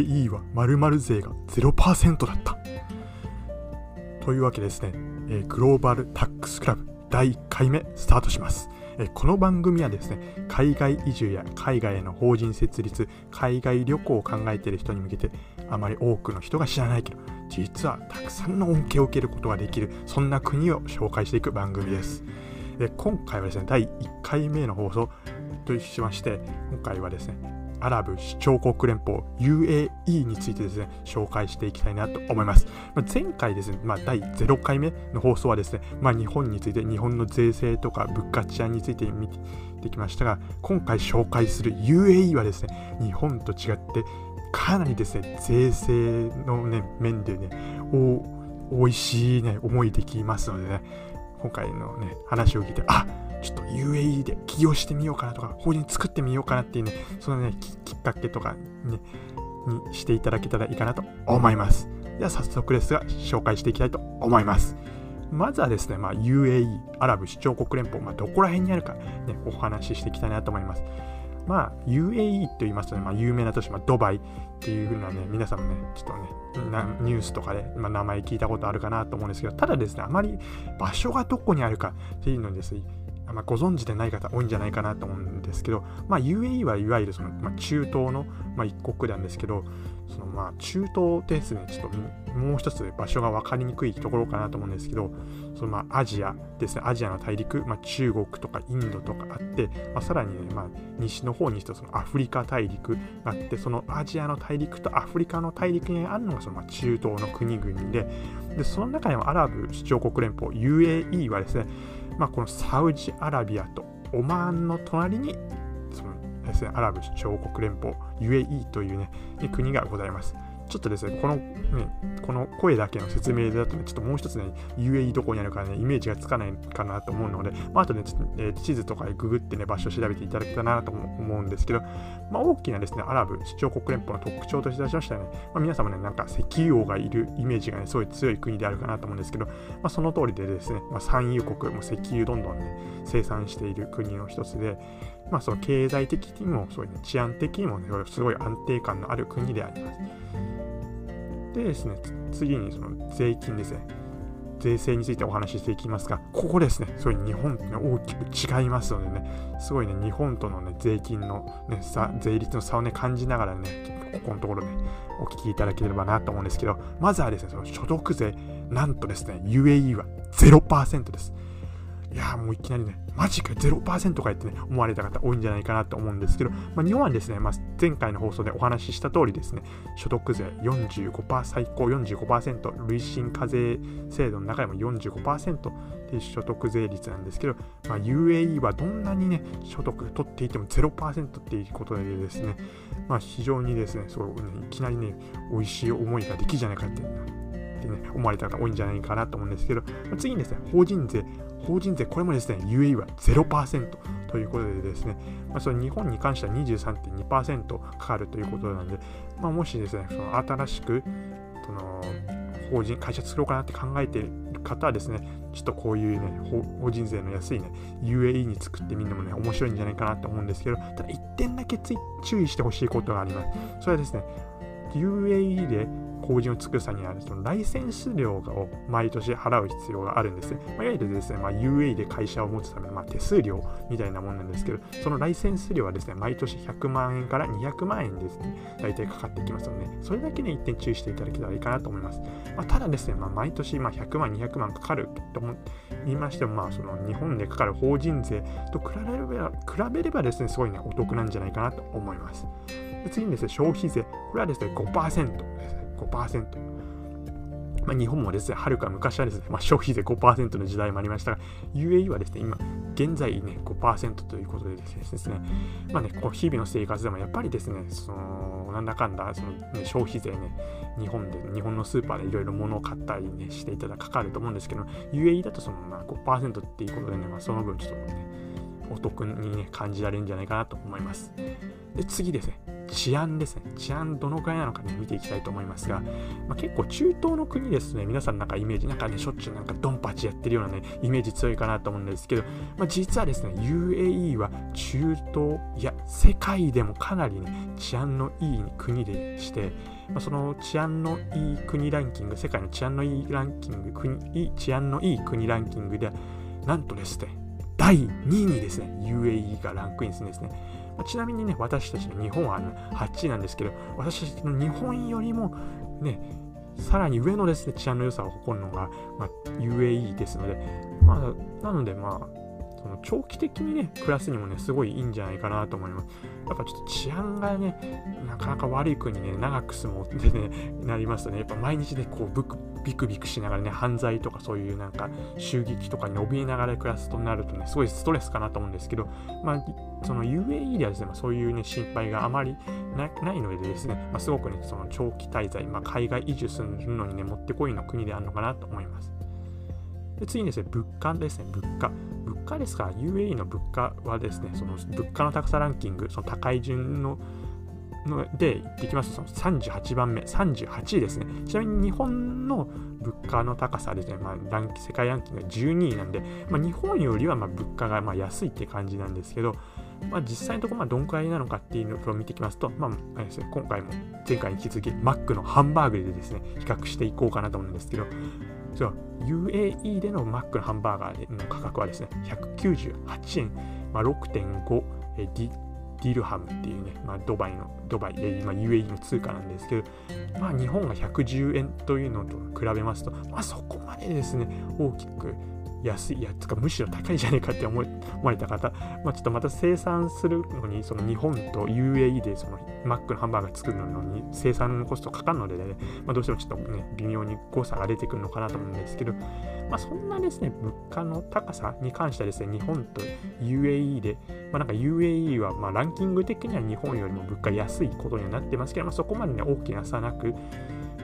[0.00, 2.56] UAE は〇〇税が0%だった。
[4.24, 4.92] というわけですね、
[5.28, 8.68] えー、グローバルタックスクラブ第1回目スタートします。
[8.98, 15.30] えこの番組はですね、海外移住や海外への法人設立、海外旅行を考えている人に向けて、
[15.70, 22.22] あまり多くの人が知らないけど、実はたくさんの恩恵を受けることができる、そんな国を紹介していく番組です。
[22.78, 23.88] で今回はですね、第1
[24.22, 25.08] 回目の放送
[25.64, 26.40] としまして、
[26.70, 32.66] 今回はですね、アラブ首長国連邦 UAE についてですね、紹介していきたいなと思います。
[32.94, 39.28] まあ、前回ですね、まあ、第0回目の放送はですね、まあ、日本について、日本の税制とか物価治安について見
[39.82, 44.04] てきましたが、今回紹介する UAE はですね、日本と違って、
[44.52, 45.92] かなりですね、税制
[46.46, 47.50] の、ね、面でね、
[47.92, 48.22] お
[48.72, 50.82] 美味しいね、思いできますのでね、
[51.40, 53.29] 今回のね、話を聞いて、あっ
[53.70, 59.00] UAE で起業してみようかなとか、法人作ってみようかなっていうね、そのね、きっかけとかね、
[59.88, 61.88] にしていただけたらいいかなと思います。
[62.18, 64.76] では早速ですが、紹介していきたいと思います。
[65.30, 66.66] まずはですね、まあ、UAE、
[66.98, 69.00] アラブ首長国連邦、まあ、どこら辺にあるか、ね、
[69.46, 70.82] お話ししていきたいなと思います。
[71.46, 74.20] まあ、UAE と言いますとね、まあ、有名な都市、まあ、ドバイっ
[74.60, 76.06] ていう風なね、皆さんもね、ちょっ
[76.54, 80.38] とね、ニュースとかで、まあ、名前聞いたことあるかなと思うんですけど、ただですね、あまり
[80.78, 82.82] 場所がどこにあるかっていうのですね、
[83.32, 89.64] まあ、ご存知でない方多いんじゃないかなと思うんですけど、まあ、UAE はいわゆるその、まあ、中東の、まあ、一国なんですけど、
[90.10, 95.10] そのまあ中東ですね、ちょっともう一つ場所が分かりにくいところかなと思うんですけど、
[95.54, 100.66] そのまあアジアですね、アジアの大陸、まあ、中国とかインドとかあって、まあ、さらにね、まあ、
[100.98, 108.06] 西の方にしてそのアフリカ大陸があって、そのアジアの大陸とアフリカの大陸にあるのがそのまあ中東の国々で、
[108.56, 111.66] でその中でもアラブ首長国連邦 UAE はですね、
[112.18, 115.36] まあ、このサウジアラビアとオマーンの隣に
[116.50, 119.10] ですね、アラブ首長国連邦 UAE というね、
[119.52, 120.34] 国がございます。
[120.70, 121.42] ちょっとですね、このね、
[122.22, 124.44] この声だけの説明だとね、ちょっともう一つね、
[124.78, 128.04] UAE どこにあるかね、イメージがつかないかなと思うので、まあ、あとね、
[128.38, 131.80] え地図とかでググってね、場所を調べていただけたらなと思うんですけど、
[132.30, 139.52] まあ、大きなですね、アラブ首長国連邦の特徴として出しましたね、まあ、皆様ね、なんか石油王がいるイメージがね、すごい強い国であるかなと思うんですけど、ま
[139.84, 144.78] あ、その通りでですね、まあ、産油国も石油どんどんね、生産している国の一つで、
[145.30, 149.98] まあ、その経済的にも、そういうね、治安的にもね、すごい安定感のある国であります。
[151.54, 151.96] でですね、
[152.32, 153.80] 次にその税金ですね。
[154.60, 164.70] 税制についてお話ししていきますが、ここですね、そういう日本と、ね、大きく違いますのでね、すごいね、日本とのね、税金の、ね、差、税率の差をね、感じながらね、ここのところね、
[165.20, 168.34] お聞きいただければなと思うんですけど、まずはですね、その所得税、
[168.68, 171.32] なんとですね、UAE は0%です。
[172.12, 179.62] いやもういきなりね、マジか0%かいってね、思われた方多いんじゃないかなと思うんですけど、まあ、日本はですね、まあ、前回の放送でお話しした通りですね、
[179.96, 183.78] 所得税45%、最高45%、累進課税
[184.10, 185.72] 制度の中でも45%っ
[186.08, 187.54] ていう所得税率なんですけど、
[187.88, 192.56] まあ、UAE はどんなにね、所得取っていても0%っていうことでですね、
[193.08, 195.14] まあ、非常にですね、そうね、いきなりね、
[195.52, 197.02] 美味しい思いができるじゃないかって
[197.80, 201.24] ってね、思われた方多いんじゃないかなと思うんですけど、ま、次にですね、法人税。
[201.66, 203.90] 法人税、これもですね、UAE は0%
[204.28, 205.16] ということでですね、
[205.48, 208.98] まあ、その日本に関しては23.2%かかるということなので、
[209.40, 211.02] まあ、もしですね、その新しく、
[211.64, 212.02] その、
[212.70, 215.18] 法人、会社作ろうかなって考えている方はですね、
[215.52, 216.32] ちょっとこういうね、
[216.80, 217.70] 法人税の安いね、
[218.02, 221.78] UAE に作ってみるのもね、面白いんじゃないかなと思うんですけど、ただ一点だけ
[222.24, 223.48] 注意してほしいことがあります。
[223.80, 224.22] それはですね、
[224.94, 225.86] UAE で
[226.22, 230.58] 法人を作る際には、そのライセンス料を毎年払う必要があるんですね。
[230.76, 242.20] まあ、いわゆるですね、まあ、UAE で会社を持つための、まあ、手数料みたいなもんなんですけど、そのライセンス料はですね、毎年100万円から200万円ですね、大体かかってきますので、それだけね、一点注意していただけたらいいかなと思います。
[242.56, 245.40] まあ、ただですね、まあ、毎年、まあ、100万、200万かかると
[246.04, 248.42] 言いましても、まあ、その日本でかかる法人税
[248.72, 252.46] と比べれば、比べればですね、すごいね、お得なんじゃないかなと思います。
[253.04, 254.02] で次にですね、消費税。
[254.02, 255.94] これはですね、5%ですね。
[255.98, 256.70] 5%。
[257.86, 261.38] まあ、日本もですね、はるか昔はですね、まあ、消費税5%の時代もありましたが、
[261.74, 262.58] UAE はですね、今、
[262.94, 265.40] 現在ね、5%ということでですね、
[265.92, 270.54] まあね、こう日々の生活でもやっぱりですね、その、なんだかんだ、その、ね、消費税ね、
[270.98, 274.82] 日本で、日本のスーパーでいろいろ物を買ったりね、していただくかかると思うんですけど、
[275.12, 278.26] UAE だとその、まあ、5%っていうことでね、まあ、その分ちょっとね、
[278.90, 281.32] お得にね、感じられるんじゃないかなと思います。
[281.94, 283.62] で、次ですね、治安ですね。
[283.76, 286.00] 治安どのくらいなのかね、見ていきたいと思いますが、
[286.48, 292.42] まあ、結構中東の国ですね、皆さんなんかイメージ、なんかね、しょっちゅうなんかドンパチやってるようなね、イメージ強いかなと思うんですけど、
[292.76, 299.72] まあ、実はですね、UAE は中東いや世界でもかなりね治安のいい国でして、
[300.08, 306.10] まあ、その治安のいい国ランキング世界の治安のいいランキング国治安のいい国ランキングで
[306.66, 307.28] なんとですね
[307.76, 310.50] 第2位にですね UAE がランクインするんですね、
[311.00, 315.56] まあ、ちなみにね私たちの日本はあの8位なんですけど私たちの日本よりも
[316.02, 316.20] ね
[316.76, 320.58] さらに上のですね治安の良さを誇るのが、まあ、UAE ですので、
[321.02, 322.39] まあ、なのでまあ
[322.82, 326.06] その長期的にね、暮らすにもね、すごいいいんじゃないかなと思います。
[326.48, 339.08] やっぱちょっと治安がね、なかなか悪い国にね、長く住もうってね、なりますとね、やっぱ毎日ね、こうブク、ビクビクしながらね、犯罪とかそういうなんか襲撃とかに怯えながら暮らすとなるとね、すごいストレスかなと思うんですけど、
[339.44, 339.64] まあ、
[340.04, 342.56] その UAE ではですね、まあ、そういうね、心配があまり
[342.96, 349.12] ないのでですね、まあ、すごくね、その長期滞在、まあ、海外移住するのにね、もってこいの国であるのかなと思います。
[350.18, 351.90] で次にですね、物価ですね、物価。
[352.50, 357.18] 物価ですか？UAE の物価はですね、その物価の高さランキング、その高い順の
[358.38, 361.26] で言ってきますと、その38番目、38位ですね。
[361.46, 362.68] ちなみに日本の
[363.00, 366.20] 物価の高さですね、まあ、ラン世界ランキングが12位なんで、
[366.50, 369.54] まあ、日本よりはま物価がま安いって感じなんですけど、
[370.10, 372.90] まあ、実際のところまどんくらいなのかっていうのを見ていきますと、まあ、
[373.52, 373.92] 今回も
[374.26, 378.06] 前回に引き続きマックのハンバーグでですね、比較していこうかなと思うんですけど、
[378.74, 378.94] そう
[379.24, 383.52] UAE でのマックのハンバーガーの価格はですね、198円、
[383.92, 384.82] まあ、6.5
[385.16, 385.50] ディ
[386.02, 389.84] ディルハムっていうね、まあ、ドバイの、ドバイ、えまあ、UAE の通貨なんですけど、
[390.40, 395.34] まあ、日本が110円というのと比べますと、まあ、そこまでですね、大きく
[395.82, 397.82] 安いやつかむしろ高いじゃねえかって 思
[398.22, 398.70] われた方、
[399.04, 405.64] まあ、ちょっとまた生産するのにその日本と UAE でそのマックのハンバーガー作るのに生産のコストかかるのでね、
[406.06, 413.00] まあ、どうしてもちょっとね微妙に誤差が出てくるのかなと思うんですけど、まあ、そんなですね物価の高さに関してはですね日本と
[413.40, 414.18] UAE で、
[414.52, 420.34] まあ、UAE はまランキング的には日本よりも物価安いことにはなってますけど、まあ、そこまでね大きな差なく、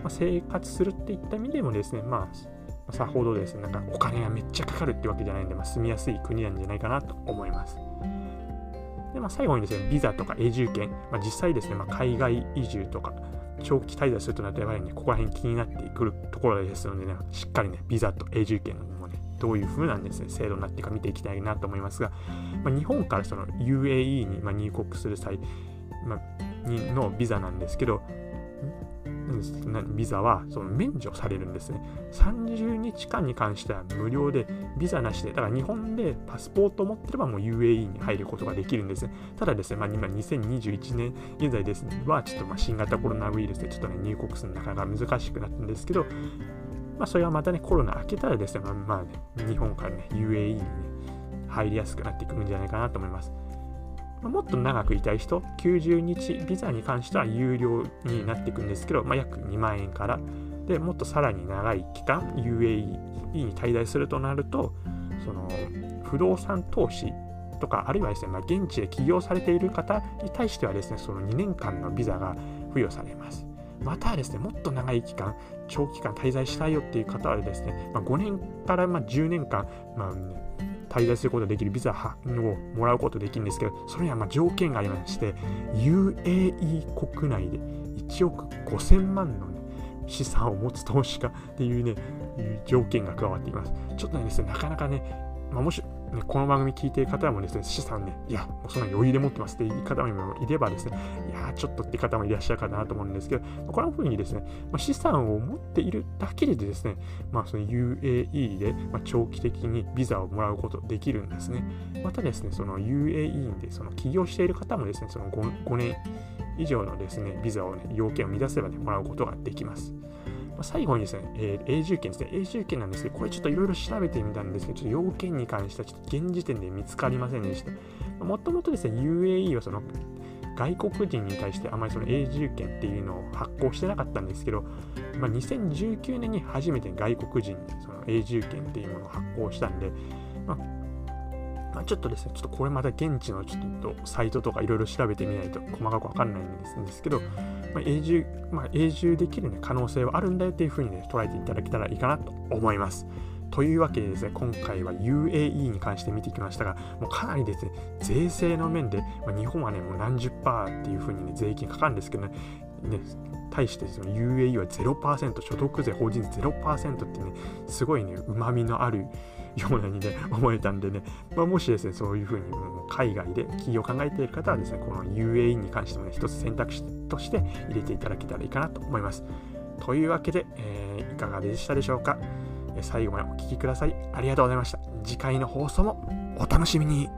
[0.02, 2.55] ま、生活するっていった意味でもですねまあ
[2.90, 7.76] さほどですね、なんかお金がめっちゃかかるってわけじゃないんで、まあ、住みやすい国なんじゃないかなと思います。
[9.12, 13.12] で、まあ、最後にですね、ビザとか永住権、まあ、実際ですね、まあ、海外移住とか、
[13.62, 22.12] 長期滞在するとなると、やはりね、ここら辺気になってくるところですのでね、しっかりね、ビザと永住権もね、どういう風なんですね、制度になっていくか見ていきたいなと思いますが、
[22.62, 25.38] まあ、日本からその UAE に入国する際、
[26.06, 28.02] まあ、のビザなんですけど、
[29.94, 31.80] ビザはその免除されるんですね。
[32.12, 34.46] 30日間に関しては無料で、
[34.78, 39.12] ビザなしで、だから日本でパスポートを持ってればもう UAE に入ることができるんですね。
[39.38, 46.04] ただですね、まあ、今2021年現在ですね、はちょっとま新型コロナウイルスでちょっとね、入国するのなかなか難しくなったんですけど、
[46.98, 48.94] まあ、それはまたね、コロナ明けたらですね、まあ、ま
[49.36, 50.64] あね、日本からね、UAE にね、
[51.48, 53.32] 入りやすくなっていくんじゃないかなと思います。
[54.22, 60.18] もっと長くいたい人、90日ビザに関しては有料になっていくんですけど、まあ、約2万円から、
[60.66, 64.74] でもっとさらに長い期間、UAE に滞在するとなると、
[65.24, 65.48] その
[66.04, 67.12] 不動産投資
[67.60, 72.36] とか、あるいはですね、まあ、現地で起業されている方に対してはですね、その2年間のビザが
[72.68, 73.46] 付与されます。
[73.82, 75.34] またですね、もっと長い期間、
[75.68, 79.66] 長期間滞在したいよっていう方はですね、まあ、5年からま10年間、
[79.96, 80.46] まあね、
[80.96, 82.30] 滞在することができるビザを
[82.74, 85.34] もらうことができるんですけど、それにはま条件がありまして、
[85.74, 87.58] UAE 国内で
[88.08, 89.60] 1億5000万の、ね、
[90.06, 91.94] 資産を持つ投資家っていうね、
[92.64, 93.72] 条件が加わっています。
[93.98, 95.02] ちょっとね、なかなかね、
[95.52, 95.82] まあ、もし
[96.12, 100.96] ね、この番組聞いている方もですね、資産ね、いや、もうそんな余裕で持ってますっていう方もいればですね、
[101.30, 106.96] いや、ちょっとって方もいらっしゃるかなと思うんですけど、このふうにですね、まあ、資産を持っているだけでですね、
[107.32, 111.64] まあ、UAE で、ま長期的にビザをもらうことできるんですね。
[112.02, 115.96] またですね、その UAE でその起業している方もですね、その 5, 5年
[116.58, 119.94] 以上のですね、ビザをね、要件を満たせばね、もらうことができます。
[120.56, 122.30] ま、最後にですね、えー、永住権ですね。
[122.32, 128.24] 永住権なんですけど、これちょっといろいろ調べてみたんですけど、ちょっと要件に関してはちょっと現時点で見つかりませんでした。
[128.24, 129.82] もともとですね、UAE はその
[130.56, 134.62] 外国人に対してあまりその永住権っていうのを発行してなかったんですけど、
[135.20, 139.92] まあ、2019年に初めて外国人にその永住権っていうものを発行したんで、
[140.46, 140.58] まあ、
[141.76, 147.20] まあ、ちょっとですね、ちょっとこれまた現地のちょっとサイトとかいろいろ調べてみないと細かくわかんないんですけど、
[147.74, 153.06] まあ、永住、まあ、永住できる、ね、可能性はあるんだよっていうふうにね、捉えていただけたらいいかなと思います。
[153.50, 162.32] というわけでですね、今回は UAE に関して見てきましたが、もうかなりですね、税制の面で、まあ、日本はね、もう何十パーっていうふうにね、税金かかるんですけどね、
[162.84, 163.00] ね
[163.50, 167.32] 対してその UAE は0%、所得税、法人税0%ってね、
[167.66, 169.06] すごいね、うまみのある
[169.56, 171.02] ようなにね、思えたんでね、
[171.34, 179.24] まあ、もしですね、そういうふうにもう海外で企業を考えている方はですね、この UAE に関してもね、一つ選択肢として入れていただけたらいいかなと思います。
[179.80, 182.18] というわけで、えー、いかがでしたでしょうか？
[182.82, 184.78] 最後までお聴きくださいありがとうございました。
[185.02, 187.08] 次回の放送もお楽しみに。